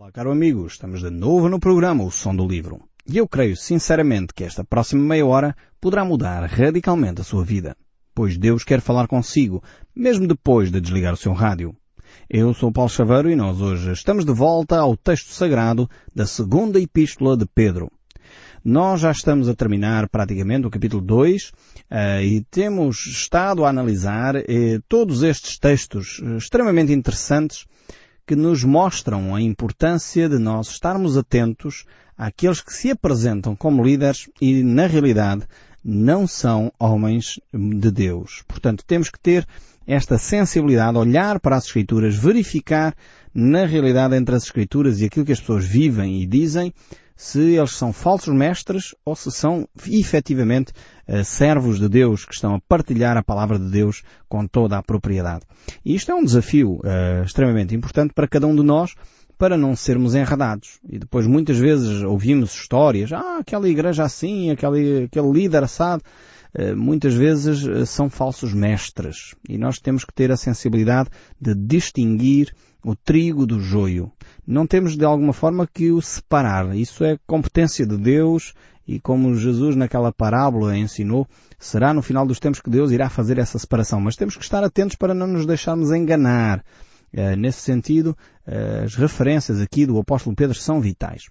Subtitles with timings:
[0.00, 2.80] Olá, caro amigo, estamos de novo no programa O Som do Livro.
[3.06, 7.76] E eu creio sinceramente que esta próxima meia hora poderá mudar radicalmente a sua vida.
[8.14, 9.62] Pois Deus quer falar consigo,
[9.94, 11.76] mesmo depois de desligar o seu rádio.
[12.30, 16.80] Eu sou Paulo Chaveiro e nós hoje estamos de volta ao texto sagrado da segunda
[16.80, 17.92] epístola de Pedro.
[18.64, 21.52] Nós já estamos a terminar praticamente o capítulo 2 uh,
[21.90, 27.66] eh, e temos estado a analisar eh, todos estes textos eh, extremamente interessantes
[28.26, 31.84] que nos mostram a importância de nós estarmos atentos
[32.16, 35.44] àqueles que se apresentam como líderes e, na realidade,
[35.84, 38.42] não são homens de Deus.
[38.46, 39.46] Portanto, temos que ter
[39.86, 42.94] esta sensibilidade, olhar para as Escrituras, verificar
[43.34, 46.72] na realidade entre as Escrituras e aquilo que as pessoas vivem e dizem,
[47.20, 50.72] se eles são falsos mestres ou se são efetivamente
[51.06, 54.82] uh, servos de Deus que estão a partilhar a palavra de Deus com toda a
[54.82, 55.44] propriedade.
[55.84, 58.94] E isto é um desafio uh, extremamente importante para cada um de nós
[59.36, 60.80] para não sermos enredados.
[60.88, 66.02] E depois muitas vezes ouvimos histórias, ah, aquela igreja assim, aquele, aquele líder assado.
[66.58, 69.34] Uh, muitas vezes são falsos mestres.
[69.46, 72.50] E nós temos que ter a sensibilidade de distinguir
[72.84, 74.10] o trigo do joio.
[74.46, 76.74] Não temos de alguma forma que o separar.
[76.76, 78.54] Isso é competência de Deus
[78.86, 81.26] e como Jesus naquela parábola ensinou,
[81.58, 84.00] será no final dos tempos que Deus irá fazer essa separação.
[84.00, 86.64] Mas temos que estar atentos para não nos deixarmos enganar.
[87.12, 91.24] Uh, nesse sentido, uh, as referências aqui do apóstolo Pedro são vitais.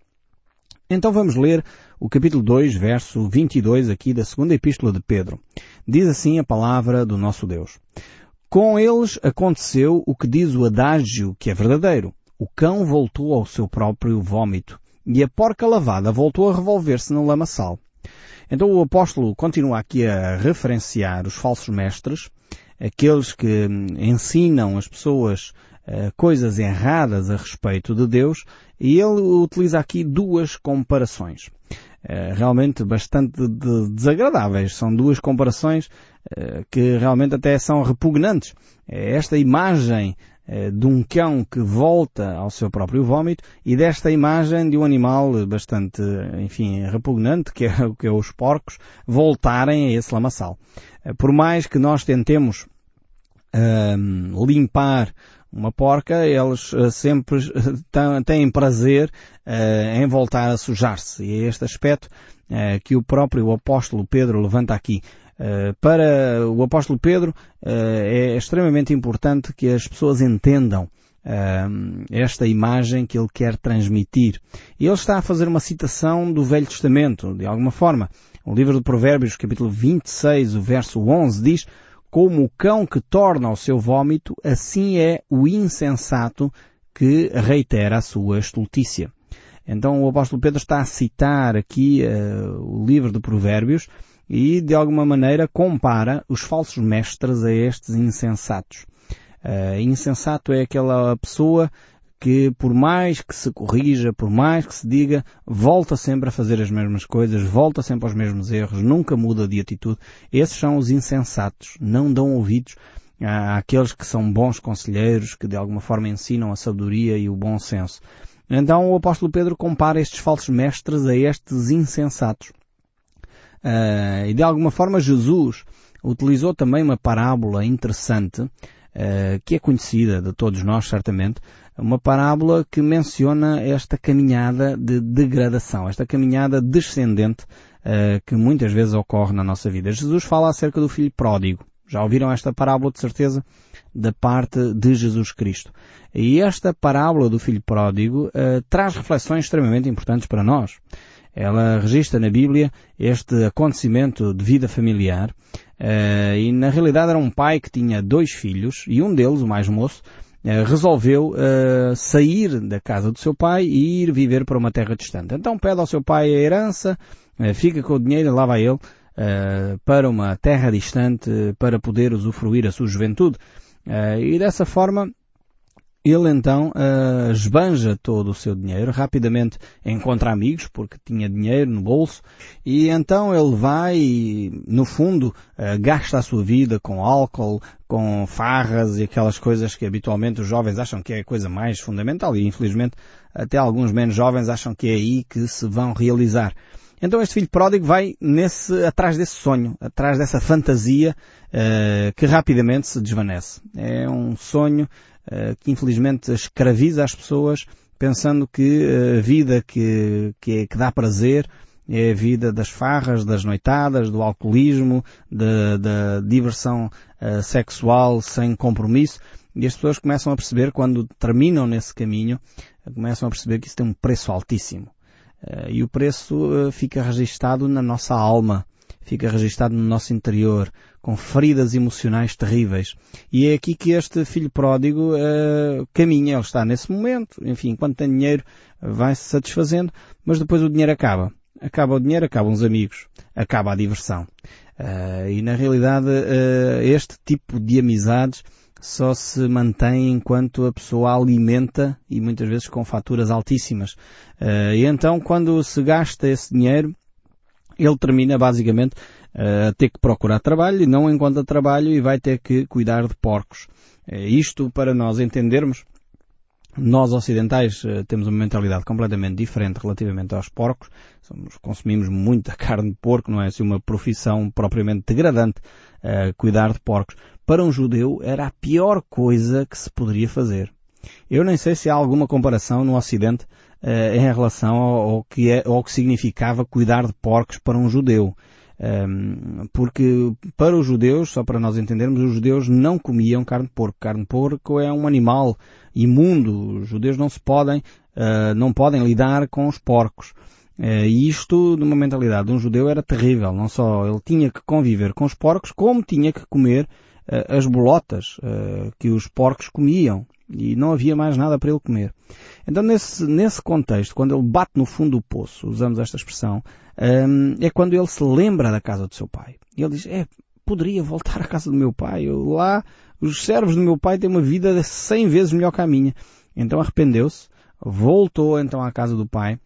[0.90, 1.64] Então vamos ler
[2.00, 5.40] o capítulo 2, verso 22 aqui da segunda epístola de Pedro.
[5.88, 7.78] Diz assim a palavra do nosso Deus.
[8.50, 12.12] Com eles aconteceu o que diz o adágio, que é verdadeiro.
[12.40, 17.28] O cão voltou ao seu próprio vômito e a porca lavada voltou a revolver-se no
[17.28, 17.78] lamaçal.
[18.50, 22.32] Então o apóstolo continua aqui a referenciar os falsos mestres,
[22.80, 23.68] aqueles que
[24.00, 25.54] ensinam as pessoas
[25.88, 28.46] uh, coisas erradas a respeito de Deus,
[28.80, 31.52] e ele utiliza aqui duas comparações.
[32.04, 34.74] Uh, realmente bastante de desagradáveis.
[34.74, 36.09] São duas comparações eh,
[36.70, 38.54] que realmente até são repugnantes.
[38.88, 40.16] É esta imagem
[40.52, 44.84] eh, de um cão que volta ao seu próprio vômito e desta imagem de um
[44.84, 46.02] animal bastante,
[46.40, 50.58] enfim, repugnante, que é, que é os porcos, voltarem a esse lamaçal.
[51.06, 52.66] Eh, por mais que nós tentemos
[53.56, 55.14] uh, limpar
[55.54, 57.42] uma porca, eles sempre
[58.26, 59.12] têm prazer
[59.96, 61.24] em voltar a sujar-se.
[61.24, 62.08] E é este aspecto
[62.84, 65.02] que o próprio apóstolo Pedro levanta aqui.
[65.40, 67.34] Eh, para o apóstolo Pedro
[67.66, 70.90] eh, é extremamente importante que as pessoas entendam
[71.24, 71.66] eh,
[72.12, 74.42] esta imagem que ele quer transmitir.
[74.78, 78.10] E ele está a fazer uma citação do Velho Testamento, de alguma forma.
[78.46, 81.66] O livro de Provérbios, capítulo 26, o verso 11, diz
[82.12, 86.52] como o cão que torna o seu vômito, assim é o insensato
[86.94, 89.12] que reitera a sua estultícia.
[89.66, 93.88] Então o apóstolo Pedro está a citar aqui uh, o livro de Provérbios
[94.30, 98.86] e, de alguma maneira, compara os falsos mestres a estes insensatos.
[99.44, 101.72] Uh, insensato é aquela pessoa
[102.20, 106.62] que, por mais que se corrija, por mais que se diga, volta sempre a fazer
[106.62, 109.98] as mesmas coisas, volta sempre aos mesmos erros, nunca muda de atitude.
[110.32, 111.78] Esses são os insensatos.
[111.80, 112.76] Não dão ouvidos
[113.22, 117.58] àqueles que são bons conselheiros, que de alguma forma ensinam a sabedoria e o bom
[117.58, 118.02] senso.
[118.50, 122.52] Então o apóstolo Pedro compara estes falsos mestres a estes insensatos.
[123.64, 125.66] Uh, e de alguma forma Jesus
[126.04, 128.50] utilizou também uma parábola interessante, uh,
[129.44, 131.42] que é conhecida de todos nós certamente,
[131.78, 138.94] uma parábola que menciona esta caminhada de degradação, esta caminhada descendente uh, que muitas vezes
[138.94, 139.92] ocorre na nossa vida.
[139.92, 141.66] Jesus fala acerca do filho pródigo.
[141.88, 143.44] Já ouviram esta parábola de certeza?
[143.96, 145.72] Da parte de Jesus Cristo.
[146.14, 148.32] E esta parábola do filho pródigo
[148.70, 150.78] traz reflexões extremamente importantes para nós.
[151.36, 155.30] Ela registra na Bíblia este acontecimento de vida familiar
[155.80, 159.48] uh, e na realidade era um pai que tinha dois filhos e um deles, o
[159.48, 160.02] mais moço,
[160.44, 164.96] uh, resolveu uh, sair da casa do seu pai e ir viver para uma terra
[164.96, 165.36] distante.
[165.36, 166.98] Então pede ao seu pai a herança,
[167.54, 168.80] fica com o dinheiro lá vai ele
[169.86, 173.38] para uma terra distante para poder usufruir a sua juventude.
[174.22, 175.10] e dessa forma
[176.10, 181.82] ele então uh, esbanja todo o seu dinheiro, rapidamente encontra amigos, porque tinha dinheiro no
[181.82, 182.22] bolso,
[182.66, 188.26] e então ele vai e, no fundo, uh, gasta a sua vida com álcool, com
[188.28, 192.36] farras e aquelas coisas que habitualmente os jovens acham que é a coisa mais fundamental,
[192.36, 192.96] e infelizmente
[193.34, 196.54] até alguns menos jovens acham que é aí que se vão realizar.
[197.02, 201.16] Então este filho pródigo vai nesse, atrás desse sonho, atrás dessa fantasia
[201.48, 203.62] uh, que rapidamente se desvanece.
[203.76, 204.88] É um sonho
[205.60, 207.66] que infelizmente escraviza as pessoas
[208.00, 208.88] pensando que
[209.18, 211.48] a vida que, que, é, que dá prazer
[211.90, 216.90] é a vida das farras, das noitadas, do alcoolismo, da, da diversão
[217.20, 219.20] uh, sexual sem compromisso.
[219.56, 222.40] E as pessoas começam a perceber, quando terminam nesse caminho,
[222.94, 224.88] começam a perceber que isso tem um preço altíssimo.
[225.42, 228.66] Uh, e o preço uh, fica registado na nossa alma,
[229.02, 232.96] fica registado no nosso interior, com feridas emocionais terríveis.
[233.32, 236.34] E é aqui que este filho pródigo uh, caminha.
[236.36, 238.44] Ele está nesse momento, enfim, enquanto tem dinheiro,
[238.82, 239.92] vai-se satisfazendo,
[240.26, 241.32] mas depois o dinheiro acaba.
[241.62, 244.28] Acaba o dinheiro, acabam os amigos, acaba a diversão.
[244.80, 248.44] Uh, e na realidade, uh, este tipo de amizades
[248.82, 253.94] só se mantém enquanto a pessoa alimenta e muitas vezes com faturas altíssimas.
[254.40, 256.96] Uh, e então quando se gasta esse dinheiro,
[257.80, 258.96] ele termina basicamente
[259.34, 263.16] a ter que procurar trabalho e não encontra trabalho e vai ter que cuidar de
[263.16, 263.68] porcos.
[264.12, 265.86] Isto para nós entendermos
[266.78, 270.90] nós ocidentais uh, temos uma mentalidade completamente diferente relativamente aos porcos.
[271.22, 275.60] Somos, consumimos muita carne de porco, não é assim uma profissão propriamente degradante
[276.04, 277.16] uh, cuidar de porcos.
[277.46, 280.72] Para um judeu era a pior coisa que se poderia fazer.
[281.30, 283.46] Eu nem sei se há alguma comparação no Ocidente
[283.84, 287.90] uh, em relação ao, ao, que é, ao que significava cuidar de porcos para um
[287.90, 288.36] judeu.
[288.82, 293.74] Um, porque para os judeus, só para nós entendermos, os judeus não comiam carne de
[293.74, 293.98] porco.
[294.00, 295.58] Carne de porco é um animal
[295.94, 296.80] imundo.
[296.80, 297.80] Os judeus não se podem,
[298.16, 300.34] uh, não podem lidar com os porcos.
[300.78, 303.52] Uh, isto, numa mentalidade de um judeu, era terrível.
[303.52, 306.88] Não só ele tinha que conviver com os porcos, como tinha que comer
[307.48, 308.40] as bolotas
[308.98, 310.26] que os porcos comiam.
[310.52, 312.12] E não havia mais nada para ele comer.
[312.68, 316.64] Então, nesse, nesse contexto, quando ele bate no fundo do poço, usamos esta expressão,
[317.00, 319.58] um, é quando ele se lembra da casa do seu pai.
[319.78, 320.26] E ele diz, é,
[320.66, 322.24] poderia voltar à casa do meu pai.
[322.24, 322.84] Eu, lá,
[323.22, 326.16] os servos do meu pai têm uma vida cem vezes melhor que a minha.
[326.56, 327.48] Então arrependeu-se,
[327.80, 329.60] voltou então à casa do pai,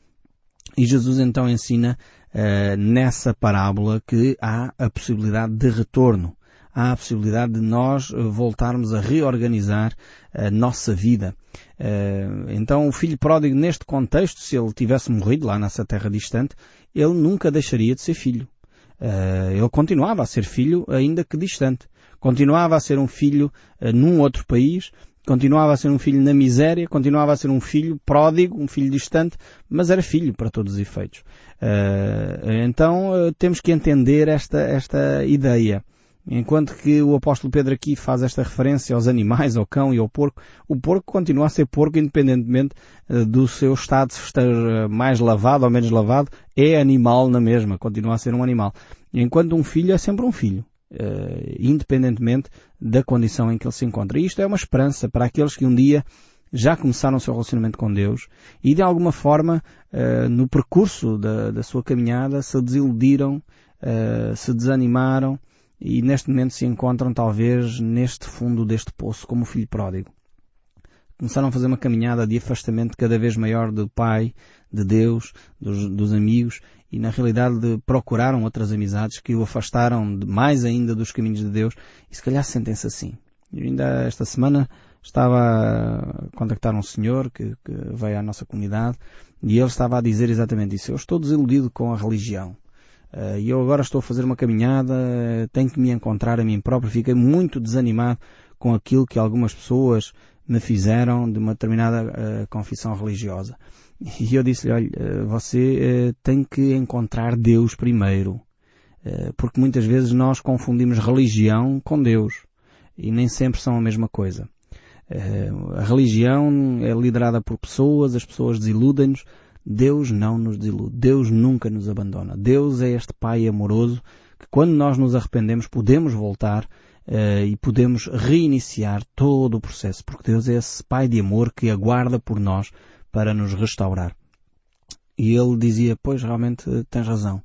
[0.78, 1.98] e Jesus então ensina
[2.34, 6.36] uh, nessa parábola que há a possibilidade de retorno.
[6.76, 9.94] Há a possibilidade de nós voltarmos a reorganizar
[10.34, 11.36] a nossa vida.
[11.80, 16.56] Uh, então o filho pródigo neste contexto, se ele tivesse morrido lá nessa terra distante,
[16.96, 18.48] ele nunca deixaria de ser filho.
[19.00, 21.88] Uh, ele continuava a ser filho, ainda que distante.
[22.20, 23.52] Continuava a ser um filho
[23.94, 24.92] num outro país,
[25.28, 28.90] continuava a ser um filho na miséria, continuava a ser um filho pródigo, um filho
[28.90, 29.36] distante,
[29.70, 31.22] mas era filho para todos os efeitos.
[32.66, 35.84] Então temos que entender esta, esta ideia.
[36.26, 40.08] Enquanto que o apóstolo Pedro aqui faz esta referência aos animais, ao cão e ao
[40.08, 42.74] porco, o porco continua a ser porco independentemente
[43.10, 47.42] uh, do seu estado, se estar uh, mais lavado ou menos lavado, é animal na
[47.42, 48.74] mesma, continua a ser um animal.
[49.14, 52.50] Enquanto um filho é sempre um filho, uh, independentemente
[52.80, 54.18] da condição em que ele se encontra.
[54.18, 56.06] E isto é uma esperança para aqueles que um dia
[56.54, 58.28] já começaram o seu relacionamento com Deus
[58.64, 59.64] e de alguma forma,
[60.30, 63.42] no percurso da, da, sua caminhada, se desiludiram,
[64.36, 65.40] se desanimaram,
[65.80, 70.12] e neste momento se encontram talvez neste fundo deste poço como o filho pródigo.
[71.18, 74.34] Começaram a fazer uma caminhada de afastamento cada vez maior do Pai,
[74.72, 76.60] de Deus, dos, dos amigos
[76.92, 81.76] e na realidade procuraram outras amizades que o afastaram mais ainda dos caminhos de Deus
[82.10, 83.18] e se calhar sentem-se assim.
[83.54, 84.68] Eu ainda esta semana
[85.02, 88.98] estava a contactar um senhor que, que veio à nossa comunidade
[89.42, 90.92] e ele estava a dizer exatamente isso.
[90.92, 92.56] Eu estou desiludido com a religião.
[93.14, 94.94] Eh, e eu agora estou a fazer uma caminhada,
[95.52, 96.92] tenho que me encontrar a mim próprio.
[96.92, 98.20] Fiquei muito desanimado
[98.58, 100.12] com aquilo que algumas pessoas
[100.48, 103.56] me fizeram de uma determinada uh, confissão religiosa.
[104.20, 104.90] E eu disse-lhe, olha,
[105.26, 108.42] você tem que encontrar Deus primeiro.
[109.38, 112.34] porque muitas vezes nós confundimos religião com Deus.
[112.98, 114.50] E nem sempre são a mesma coisa.
[115.78, 119.24] a religião é liderada por pessoas, as pessoas desiludem-nos,
[119.66, 120.96] Deus não nos desilude.
[120.96, 122.36] Deus nunca nos abandona.
[122.38, 124.02] Deus é este Pai amoroso
[124.38, 126.66] que quando nós nos arrependemos podemos voltar
[127.08, 131.70] uh, e podemos reiniciar todo o processo, porque Deus é esse Pai de amor que
[131.70, 132.72] aguarda por nós
[133.12, 134.16] para nos restaurar.
[135.18, 137.42] E ele dizia, pois realmente tens razão.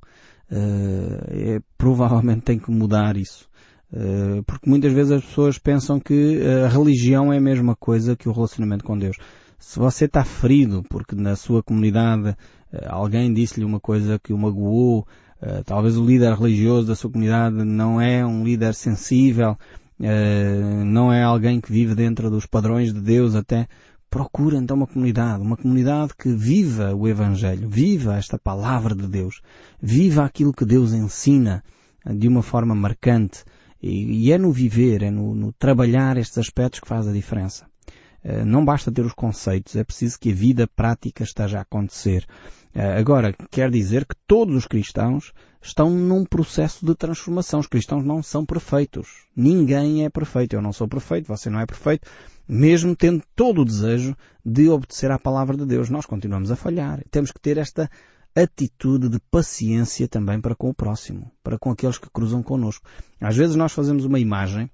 [0.51, 3.47] Uh, é, provavelmente tem que mudar isso.
[3.93, 8.27] Uh, porque muitas vezes as pessoas pensam que a religião é a mesma coisa que
[8.27, 9.15] o relacionamento com Deus.
[9.59, 12.35] Se você está ferido porque na sua comunidade
[12.71, 15.05] eh, alguém disse-lhe uma coisa que o magoou,
[15.41, 19.57] eh, talvez o líder religioso da sua comunidade não é um líder sensível,
[20.01, 23.67] eh, não é alguém que vive dentro dos padrões de Deus até,
[24.09, 29.41] procura então uma comunidade, uma comunidade que viva o Evangelho, viva esta palavra de Deus,
[29.81, 31.63] viva aquilo que Deus ensina
[32.05, 33.43] de uma forma marcante.
[33.81, 37.65] E, é no viver, é no, no trabalhar estes aspectos que faz a diferença.
[38.23, 42.25] Uh, não basta ter os conceitos, é preciso que a vida prática esteja a acontecer.
[42.75, 47.59] Uh, agora, quer dizer que todos os cristãos estão num processo de transformação.
[47.59, 49.25] Os cristãos não são perfeitos.
[49.35, 50.55] Ninguém é perfeito.
[50.55, 52.07] Eu não sou perfeito, você não é perfeito.
[52.47, 57.03] Mesmo tendo todo o desejo de obedecer à palavra de Deus, nós continuamos a falhar.
[57.11, 57.89] Temos que ter esta
[58.35, 62.87] atitude de paciência também para com o próximo, para com aqueles que cruzam connosco.
[63.19, 64.69] Às vezes nós fazemos uma imagem,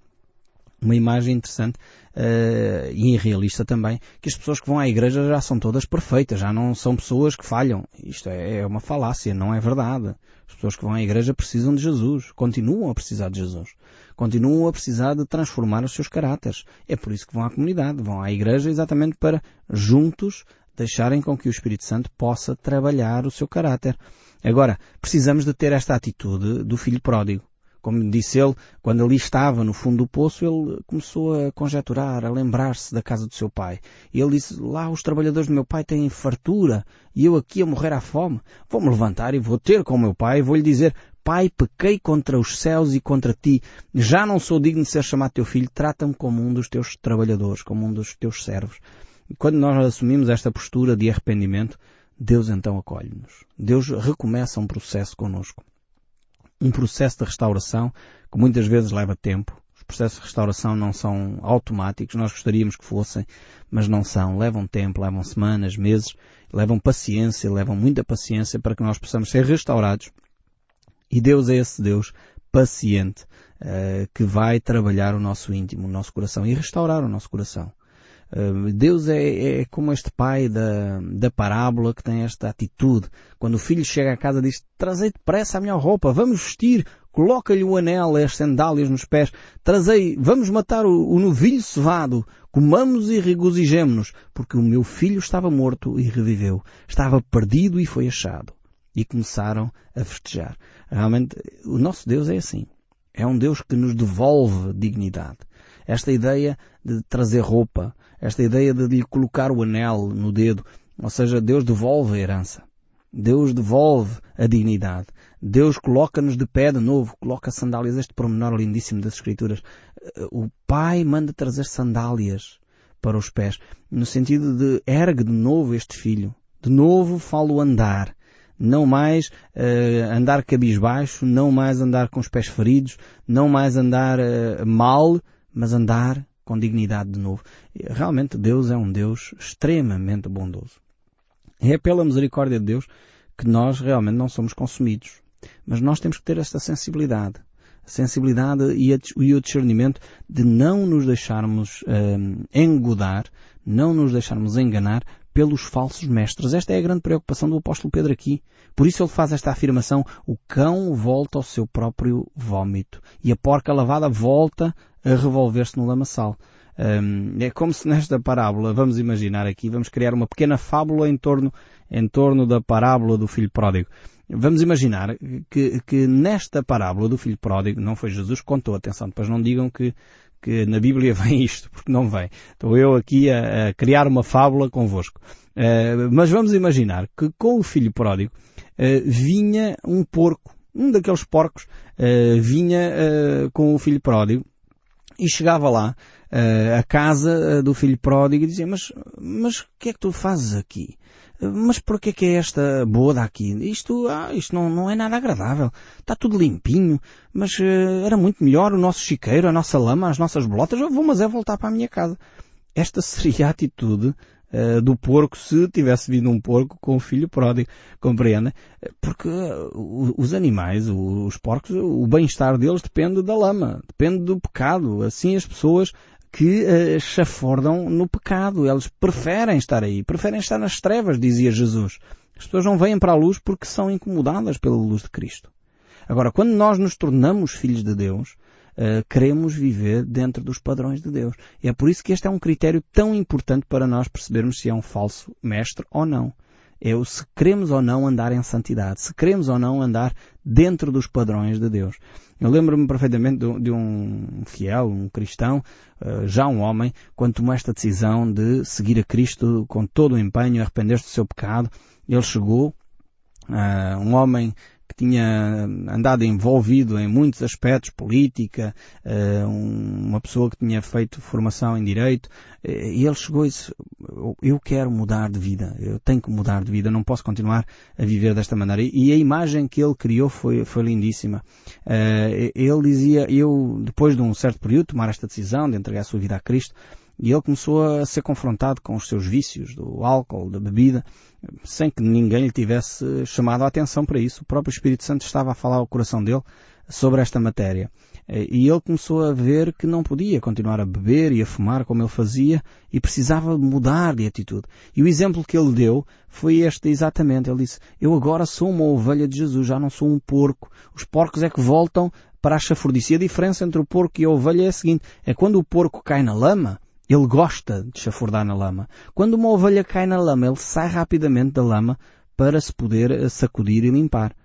[0.86, 5.42] uma imagem interessante uh, e irrealista também, que as pessoas que vão à igreja já
[5.42, 7.84] são todas perfeitas, já não são pessoas que falham.
[8.04, 10.16] Isto é, é uma falácia, não é verdade.
[10.48, 13.70] As pessoas que vão à igreja precisam de Jesus, continuam a precisar de Jesus,
[14.16, 16.64] continuam a precisar de transformar os seus caráteres.
[16.88, 21.38] É por isso que vão à comunidade, vão à igreja exatamente para juntos deixarem com
[21.38, 23.98] que o Espírito Santo possa trabalhar o seu caráter.
[24.44, 27.44] Agora, precisamos de ter esta atitude do filho pródigo.
[27.86, 32.32] Como disse ele, quando ali estava no fundo do poço, ele começou a conjecturar, a
[32.32, 33.80] lembrar-se da casa do seu pai.
[34.12, 36.84] E ele disse, lá os trabalhadores do meu pai têm fartura
[37.16, 38.42] e eu aqui a morrer à fome.
[38.68, 42.40] Vou-me levantar e vou ter com o meu pai e vou-lhe dizer, Pai, pequei contra
[42.40, 43.62] os céus e contra ti.
[43.94, 45.70] Já não sou digno de ser chamado teu filho.
[45.72, 48.80] Trata-me como um dos teus trabalhadores, como um dos teus servos.
[49.38, 51.78] Quando nós assumimos esta postura de arrependimento,
[52.20, 53.46] Deus então acolhe-nos.
[53.56, 55.64] Deus recomeça um processo connosco.
[56.62, 57.92] Um processo de restauração
[58.32, 59.56] que muitas vezes leva tempo.
[59.76, 63.26] Os processos de restauração não são automáticos, nós gostaríamos que fossem,
[63.70, 64.38] mas não são.
[64.38, 66.14] Levam tempo, levam semanas, meses,
[66.52, 70.12] levam paciência, levam muita paciência para que nós possamos ser restaurados.
[71.12, 72.14] E Deus é esse Deus
[72.52, 73.26] paciente
[73.62, 77.72] uh, que vai trabalhar o nosso íntimo, o nosso coração e restaurar o nosso coração.
[78.74, 83.08] Deus é, é, como este pai da, da parábola que tem esta atitude.
[83.40, 87.64] Quando o filho chega à casa diz, trazei depressa a minha roupa, vamos vestir, coloca-lhe
[87.64, 89.32] o anel as sandálias nos pés,
[89.64, 95.50] trazei, vamos matar o, o novilho cevado, comamos e regozijemo-nos, porque o meu filho estava
[95.50, 98.54] morto e reviveu, estava perdido e foi achado.
[98.96, 100.58] E começaram a festejar.
[100.90, 102.66] Realmente, o nosso Deus é assim.
[103.14, 105.40] É um Deus que nos devolve dignidade.
[105.88, 110.66] Esta ideia de trazer roupa, esta ideia de lhe colocar o anel no dedo,
[111.02, 112.64] ou seja, Deus devolve a herança.
[113.12, 115.08] Deus devolve a dignidade.
[115.42, 119.62] Deus coloca-nos de pé de novo, coloca sandálias, este pormenor lindíssimo das Escrituras.
[120.32, 122.60] O Pai manda trazer sandálias
[123.02, 126.34] para os pés, no sentido de ergue de novo este filho.
[126.62, 128.16] De novo falo andar.
[128.58, 134.18] Não mais uh, andar cabisbaixo, não mais andar com os pés feridos, não mais andar
[134.20, 135.22] uh, mal,
[135.56, 137.42] mas andar com dignidade de novo.
[137.74, 140.80] Realmente Deus é um Deus extremamente bondoso.
[141.60, 142.86] É pela misericórdia de Deus
[143.38, 145.22] que nós realmente não somos consumidos.
[145.66, 147.36] Mas nós temos que ter esta sensibilidade.
[147.86, 148.94] A sensibilidade e,
[149.34, 153.26] o discernimento de não nos deixarmos um, engodar,
[153.66, 156.54] não nos deixarmos enganar pelos falsos mestres.
[156.54, 158.42] Esta é a grande preocupação do apóstolo Pedro aqui.
[158.76, 163.36] Por isso ele faz esta afirmação, o cão volta ao seu próprio vómito e a
[163.36, 164.74] porca lavada volta
[165.06, 166.36] a revolver-se no lamaçal.
[166.78, 171.16] Um, é como se nesta parábola, vamos imaginar aqui, vamos criar uma pequena fábula em
[171.16, 171.54] torno,
[171.90, 173.88] em torno da parábola do filho pródigo.
[174.28, 175.16] Vamos imaginar
[175.50, 179.42] que, que nesta parábola do filho pródigo, não foi Jesus que contou, atenção, depois não
[179.42, 179.94] digam que,
[180.42, 182.30] que na Bíblia vem isto, porque não vem.
[182.52, 185.22] Estou eu aqui a, a criar uma fábula convosco.
[185.56, 188.34] Uh, mas vamos imaginar que com o filho pródigo
[188.78, 191.64] uh, vinha um porco, um daqueles porcos,
[191.98, 192.92] uh, vinha
[193.54, 194.44] com o filho pródigo
[195.18, 195.96] e chegava lá
[196.32, 200.00] uh, a casa uh, do filho pródigo e dizia, mas, mas o que é que
[200.00, 200.98] tu fazes aqui?
[201.42, 203.52] Mas por que é que é esta boda aqui?
[203.70, 205.70] Isto, ah, isto não, não é nada agradável.
[206.00, 207.00] Está tudo limpinho,
[207.34, 210.80] mas uh, era muito melhor o nosso chiqueiro, a nossa lama, as nossas bolotas.
[210.80, 212.18] Eu vou, mas é voltar para a minha casa.
[212.74, 214.16] Esta seria a atitude
[214.56, 217.70] uh, do porco se tivesse vindo um porco com o filho pródigo.
[218.00, 218.54] Compreendem?
[219.02, 225.04] Porque uh, os animais, os porcos, o bem-estar deles depende da lama, depende do pecado.
[225.04, 225.92] Assim as pessoas
[226.32, 228.70] que uh, chafurdam no pecado.
[228.70, 231.98] Eles preferem estar aí, preferem estar nas trevas, dizia Jesus.
[232.38, 235.50] As pessoas não vêm para a luz porque são incomodadas pela luz de Cristo.
[236.08, 238.36] Agora, quando nós nos tornamos filhos de Deus,
[238.78, 241.36] uh, queremos viver dentro dos padrões de Deus.
[241.62, 244.70] E é por isso que este é um critério tão importante para nós percebermos se
[244.70, 246.34] é um falso mestre ou não.
[246.80, 250.14] É o se queremos ou não andar em santidade, se queremos ou não andar
[250.44, 251.98] dentro dos padrões de Deus.
[252.40, 255.64] Eu lembro-me perfeitamente de, um fiel, um cristão,
[256.02, 260.20] uh, já um homem, quando tomou esta decisão de seguir a Cristo com todo o
[260.20, 261.72] empenho, arrepender-se do seu pecado.
[262.08, 262.76] Ele chegou,
[263.50, 264.54] uh, um homem
[264.88, 268.74] que tinha andado envolvido em muitos aspectos, política,
[269.48, 272.30] uma pessoa que tinha feito formação em direito,
[272.64, 273.74] e ele chegou e disse,
[274.42, 277.66] eu quero mudar de vida, eu tenho que mudar de vida, não posso continuar
[277.98, 278.82] a viver desta maneira.
[278.82, 281.44] E a imagem que ele criou foi, foi lindíssima.
[282.56, 286.20] Ele dizia, eu, depois de um certo período, tomar esta decisão de entregar a sua
[286.20, 286.74] vida a Cristo,
[287.18, 291.04] e ele começou a ser confrontado com os seus vícios, do álcool, da bebida,
[291.64, 294.42] sem que ninguém lhe tivesse chamado a atenção para isso.
[294.42, 296.42] O próprio Espírito Santo estava a falar ao coração dele
[296.90, 297.90] sobre esta matéria.
[298.28, 302.02] E ele começou a ver que não podia continuar a beber e a fumar como
[302.02, 304.64] ele fazia e precisava mudar de atitude.
[304.96, 307.50] E o exemplo que ele deu foi este exatamente.
[307.50, 310.72] Ele disse, eu agora sou uma ovelha de Jesus, já não sou um porco.
[310.96, 313.14] Os porcos é que voltam para a chafurdice.
[313.14, 315.64] E a diferença entre o porco e a ovelha é a seguinte, é quando o
[315.64, 318.90] porco cai na lama, ele gosta de chafurdar na lama.
[319.14, 321.98] Quando uma ovelha cai na lama, ele sai rapidamente da lama
[322.36, 324.36] para se poder eh, sacudir e limpar.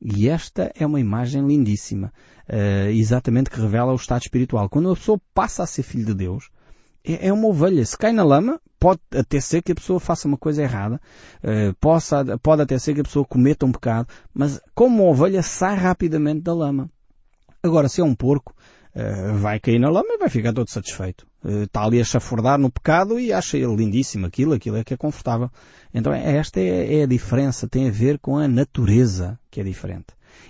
[0.00, 2.12] E esta é uma imagem lindíssima,
[2.48, 4.68] uh, exatamente que revela o estado espiritual.
[4.68, 6.50] Quando uma pessoa passa a ser filho de Deus,
[7.04, 7.84] é, é uma ovelha.
[7.84, 11.00] Se cai na lama, pode até ser que a pessoa faça uma coisa errada,
[11.42, 15.42] uh, possa, pode até ser que a pessoa cometa um pecado, mas como uma ovelha
[15.42, 16.88] sai rapidamente da lama.
[17.60, 18.54] Agora, se é um porco,
[19.40, 21.26] vai cair na lama e vai ficar todo satisfeito.
[21.44, 24.92] Uh, está ali a chafurdar no pecado e acha ele lindíssimo aquilo, aquilo é que
[24.92, 25.50] é confortável.
[25.94, 29.64] Então é, esta é, é a diferença, tem a ver com a natureza que é
[29.64, 30.06] diferente.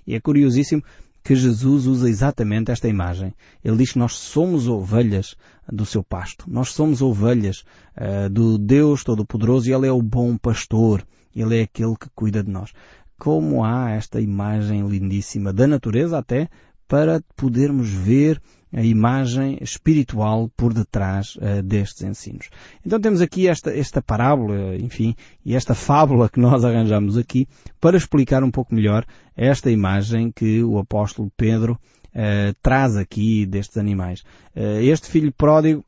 [0.07, 0.83] E é curiosíssimo
[1.23, 3.35] que Jesus usa exatamente esta imagem.
[3.63, 5.37] Ele diz que nós somos ovelhas
[5.71, 6.47] do seu pasto.
[6.49, 7.65] Nós somos ovelhas
[7.97, 11.07] uh, do Deus Todo-Poderoso e Ele é o bom pastor.
[11.37, 12.73] Ele é aquele que cuida de nós.
[13.19, 16.49] Como há esta imagem lindíssima da natureza até
[16.89, 18.41] para podermos ver
[18.73, 22.51] a imagem espiritual por detrás uh, destes ensinos.
[22.85, 25.15] Então temos aqui esta, esta parábola, enfim,
[25.45, 27.47] e esta fábula que nós arranjamos aqui
[27.81, 31.79] para explicar um pouco melhor esta imagem que o apóstolo Pedro
[32.09, 34.21] uh, traz aqui destes animais.
[34.55, 35.85] Uh, este filho pródigo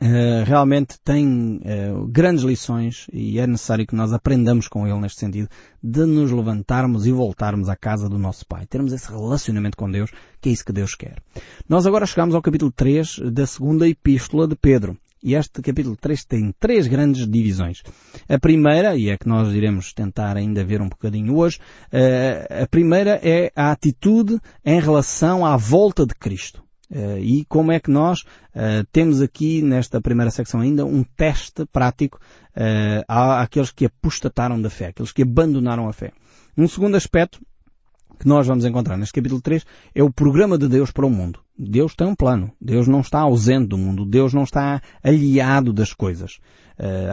[0.00, 5.18] Uh, realmente tem uh, grandes lições e é necessário que nós aprendamos com ele neste
[5.18, 5.48] sentido
[5.82, 8.64] de nos levantarmos e voltarmos à casa do nosso Pai.
[8.64, 11.20] Termos esse relacionamento com Deus, que é isso que Deus quer.
[11.68, 14.96] Nós agora chegamos ao capítulo 3 da segunda epístola de Pedro.
[15.20, 17.82] E este capítulo 3 tem três grandes divisões.
[18.28, 21.58] A primeira, e é que nós iremos tentar ainda ver um bocadinho hoje,
[21.92, 26.67] uh, a primeira é a atitude em relação à volta de Cristo.
[26.90, 31.66] Uh, e como é que nós uh, temos aqui nesta primeira secção ainda um teste
[31.66, 32.18] prático
[32.56, 36.12] uh, àqueles que apostataram da fé, aqueles que abandonaram a fé.
[36.56, 37.40] Um segundo aspecto
[38.18, 41.40] que nós vamos encontrar neste capítulo 3 é o programa de Deus para o mundo.
[41.56, 42.50] Deus tem um plano.
[42.60, 44.04] Deus não está ausente do mundo.
[44.04, 46.40] Deus não está aliado das coisas.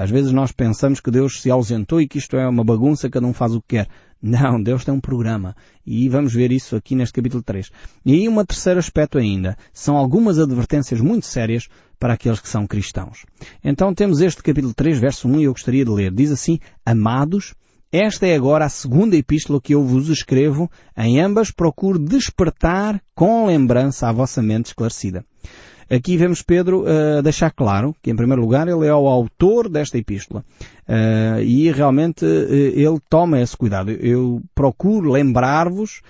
[0.01, 3.27] às vezes nós pensamos que Deus se ausentou e que isto é uma bagunça, cada
[3.27, 3.87] um faz o que quer.
[4.21, 5.55] Não, Deus tem um programa.
[5.85, 7.69] E vamos ver isso aqui neste capítulo 3.
[8.05, 9.57] E aí um terceiro aspecto ainda.
[9.73, 11.67] São algumas advertências muito sérias
[11.99, 13.25] para aqueles que são cristãos.
[13.63, 16.11] Então temos este capítulo 3, verso 1, e eu gostaria de ler.
[16.11, 17.53] Diz assim, Amados,
[17.91, 20.69] esta é agora a segunda epístola que eu vos escrevo.
[20.97, 25.23] Em ambas procuro despertar com lembrança a vossa mente esclarecida.
[25.89, 29.97] Aqui vemos Pedro uh, deixar claro que, em primeiro lugar, ele é o autor desta
[29.97, 30.43] epístola.
[30.87, 33.91] Uh, e realmente uh, ele toma esse cuidado.
[33.91, 36.01] Eu procuro lembrar-vos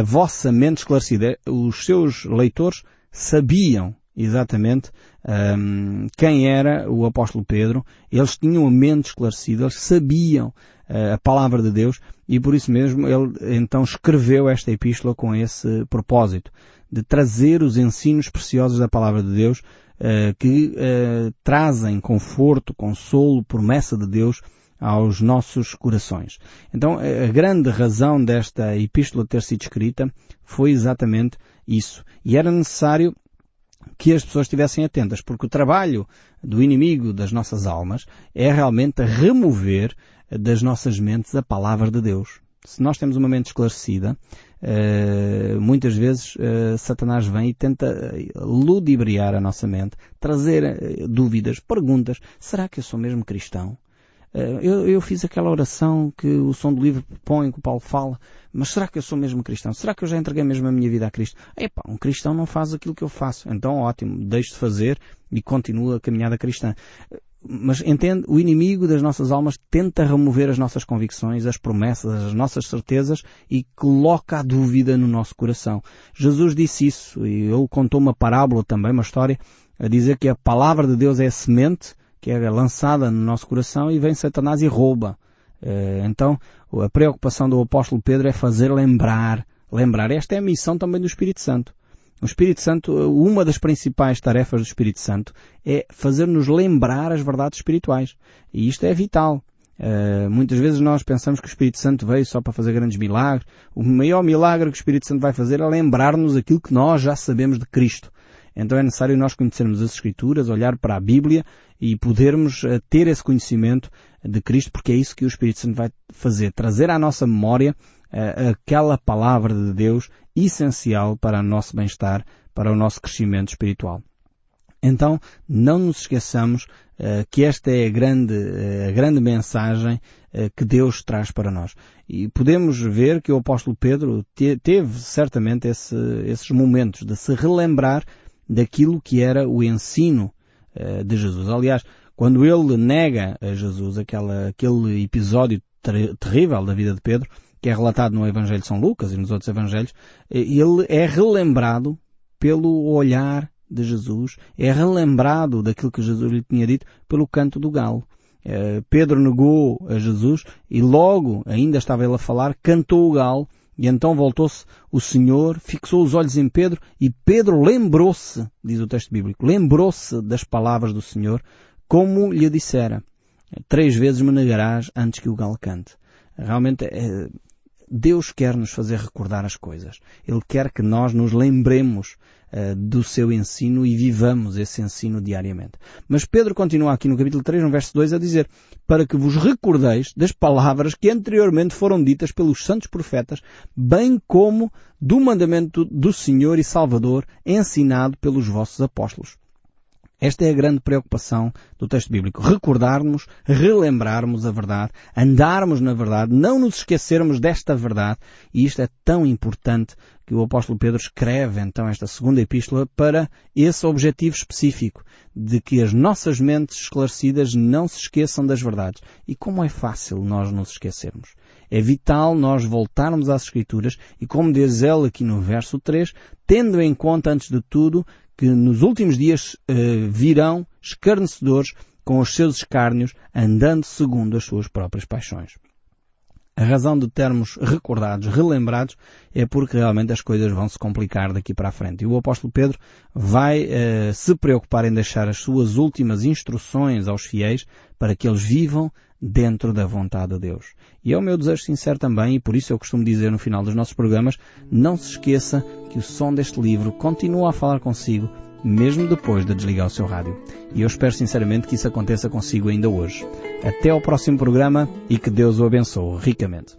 [0.00, 1.38] a vossa mente esclarecida.
[1.46, 4.90] Os seus leitores sabiam exatamente
[5.24, 7.84] um, quem era o apóstolo Pedro.
[8.10, 10.52] Eles tinham a mente esclarecida, eles sabiam
[10.88, 15.84] a palavra de Deus e por isso mesmo ele então escreveu esta epístola com esse
[15.86, 16.50] propósito
[16.90, 23.42] de trazer os ensinos preciosos da palavra de Deus uh, que uh, trazem conforto, consolo,
[23.42, 24.40] promessa de Deus
[24.78, 26.38] aos nossos corações.
[26.72, 32.04] Então, a grande razão desta epístola ter sido escrita foi exatamente isso.
[32.24, 33.14] E era necessário
[33.96, 36.06] que as pessoas estivessem atentas, porque o trabalho
[36.42, 39.94] do inimigo das nossas almas é realmente remover
[40.30, 42.40] das nossas mentes a palavra de Deus.
[42.64, 44.16] Se nós temos uma mente esclarecida,
[44.64, 51.60] Uh, muitas vezes uh, Satanás vem e tenta eh, ludibriar a nossa mente, trazer dúvidas,
[51.60, 52.18] perguntas.
[52.40, 53.76] Será que eu sou mesmo cristão?
[54.32, 58.18] Eu, eu, fiz aquela oração que o som do livro põe, que o Paulo fala,
[58.52, 59.72] mas será que eu sou mesmo cristão?
[59.72, 61.40] Será que eu já entreguei mesmo a minha vida a Cristo?
[61.56, 63.48] Epá, um cristão não faz aquilo que eu faço.
[63.48, 64.98] Então ótimo, deixe de fazer
[65.30, 66.74] e continua a caminhada cristã
[67.46, 72.32] mas entende, o inimigo das nossas almas tenta remover as nossas convicções, as promessas, as
[72.32, 75.82] nossas certezas e coloca a dúvida no nosso coração.
[76.14, 79.38] Jesus disse isso e ele contou uma parábola também, uma história,
[79.78, 83.46] a dizer que a palavra de Deus é a semente que é lançada no nosso
[83.46, 85.18] coração e vem Satanás e rouba
[86.06, 86.38] Então,
[86.82, 90.10] a preocupação do apóstolo Pedro é fazer lembrar, lembrar.
[90.10, 91.74] Esta é a missão também do Espírito Santo.
[92.24, 97.58] O Espírito Santo, uma das principais tarefas do Espírito Santo é fazer-nos lembrar as verdades
[97.58, 98.16] espirituais.
[98.50, 99.44] E isto é vital.
[99.78, 103.46] Uh, muitas vezes nós pensamos que o Espírito Santo veio só para fazer grandes milagres.
[103.74, 107.14] O maior milagre que o Espírito Santo vai fazer é lembrar-nos aquilo que nós já
[107.14, 108.10] sabemos de Cristo.
[108.56, 111.44] Então é necessário nós conhecermos as Escrituras, olhar para a Bíblia
[111.78, 113.90] e podermos uh, ter esse conhecimento
[114.24, 117.76] de Cristo, porque é isso que o Espírito Santo vai fazer, trazer à nossa memória
[118.50, 122.24] aquela palavra de Deus essencial para o nosso bem-estar,
[122.54, 124.02] para o nosso crescimento espiritual.
[124.82, 126.64] Então, não nos esqueçamos
[126.98, 131.50] uh, que esta é a grande, uh, a grande mensagem uh, que Deus traz para
[131.50, 131.74] nós.
[132.06, 135.96] E podemos ver que o apóstolo Pedro te, teve certamente esse,
[136.26, 138.04] esses momentos de se relembrar
[138.46, 140.30] daquilo que era o ensino
[141.06, 141.48] de Jesus.
[141.48, 141.84] Aliás,
[142.16, 147.30] quando ele nega a Jesus aquela, aquele episódio ter, terrível da vida de Pedro,
[147.64, 149.94] que é relatado no Evangelho de São Lucas e nos outros Evangelhos,
[150.30, 151.98] ele é relembrado
[152.38, 157.70] pelo olhar de Jesus, é relembrado daquilo que Jesus lhe tinha dito pelo canto do
[157.70, 158.06] galo.
[158.44, 163.48] Eh, Pedro negou a Jesus e logo, ainda estava ele a falar, cantou o galo
[163.78, 168.86] e então voltou-se o Senhor, fixou os olhos em Pedro e Pedro lembrou-se, diz o
[168.86, 171.42] texto bíblico, lembrou-se das palavras do Senhor
[171.88, 173.02] como lhe dissera.
[173.70, 175.96] Três vezes me negarás antes que o galo cante.
[176.36, 177.28] Realmente é,
[177.90, 180.00] Deus quer nos fazer recordar as coisas.
[180.26, 182.16] Ele quer que nós nos lembremos
[182.52, 185.72] uh, do seu ensino e vivamos esse ensino diariamente.
[186.08, 188.48] Mas Pedro continua aqui no capítulo 3, no verso 2, a dizer,
[188.86, 193.40] para que vos recordeis das palavras que anteriormente foram ditas pelos santos profetas,
[193.76, 199.36] bem como do mandamento do Senhor e Salvador ensinado pelos vossos apóstolos.
[200.24, 202.40] Esta é a grande preocupação do texto bíblico.
[202.40, 208.20] Recordarmos, relembrarmos a verdade, andarmos na verdade, não nos esquecermos desta verdade.
[208.54, 209.94] E isto é tão importante
[210.26, 215.04] que o apóstolo Pedro escreve então esta segunda epístola para esse objetivo específico
[215.36, 219.02] de que as nossas mentes esclarecidas não se esqueçam das verdades.
[219.28, 221.34] E como é fácil nós nos esquecermos.
[221.74, 226.12] É vital nós voltarmos às Escrituras e, como diz ele aqui no verso 3,
[226.46, 228.06] tendo em conta, antes de tudo,
[228.36, 231.72] que nos últimos dias uh, virão escarnecedores
[232.04, 235.54] com os seus escárnios, andando segundo as suas próprias paixões.
[236.56, 238.96] A razão de termos recordados, relembrados,
[239.34, 242.04] é porque realmente as coisas vão se complicar daqui para a frente.
[242.04, 242.78] E o apóstolo Pedro
[243.12, 247.66] vai uh, se preocupar em deixar as suas últimas instruções aos fiéis
[247.98, 248.90] para que eles vivam
[249.20, 250.74] dentro da vontade de Deus.
[251.02, 253.64] E é o meu desejo sincero também, e por isso eu costumo dizer no final
[253.64, 254.36] dos nossos programas,
[254.70, 258.28] não se esqueça que o som deste livro continua a falar consigo,
[258.64, 260.36] mesmo depois de desligar o seu rádio.
[260.74, 263.26] E eu espero sinceramente que isso aconteça consigo ainda hoje.
[263.62, 266.74] Até ao próximo programa e que Deus o abençoe ricamente.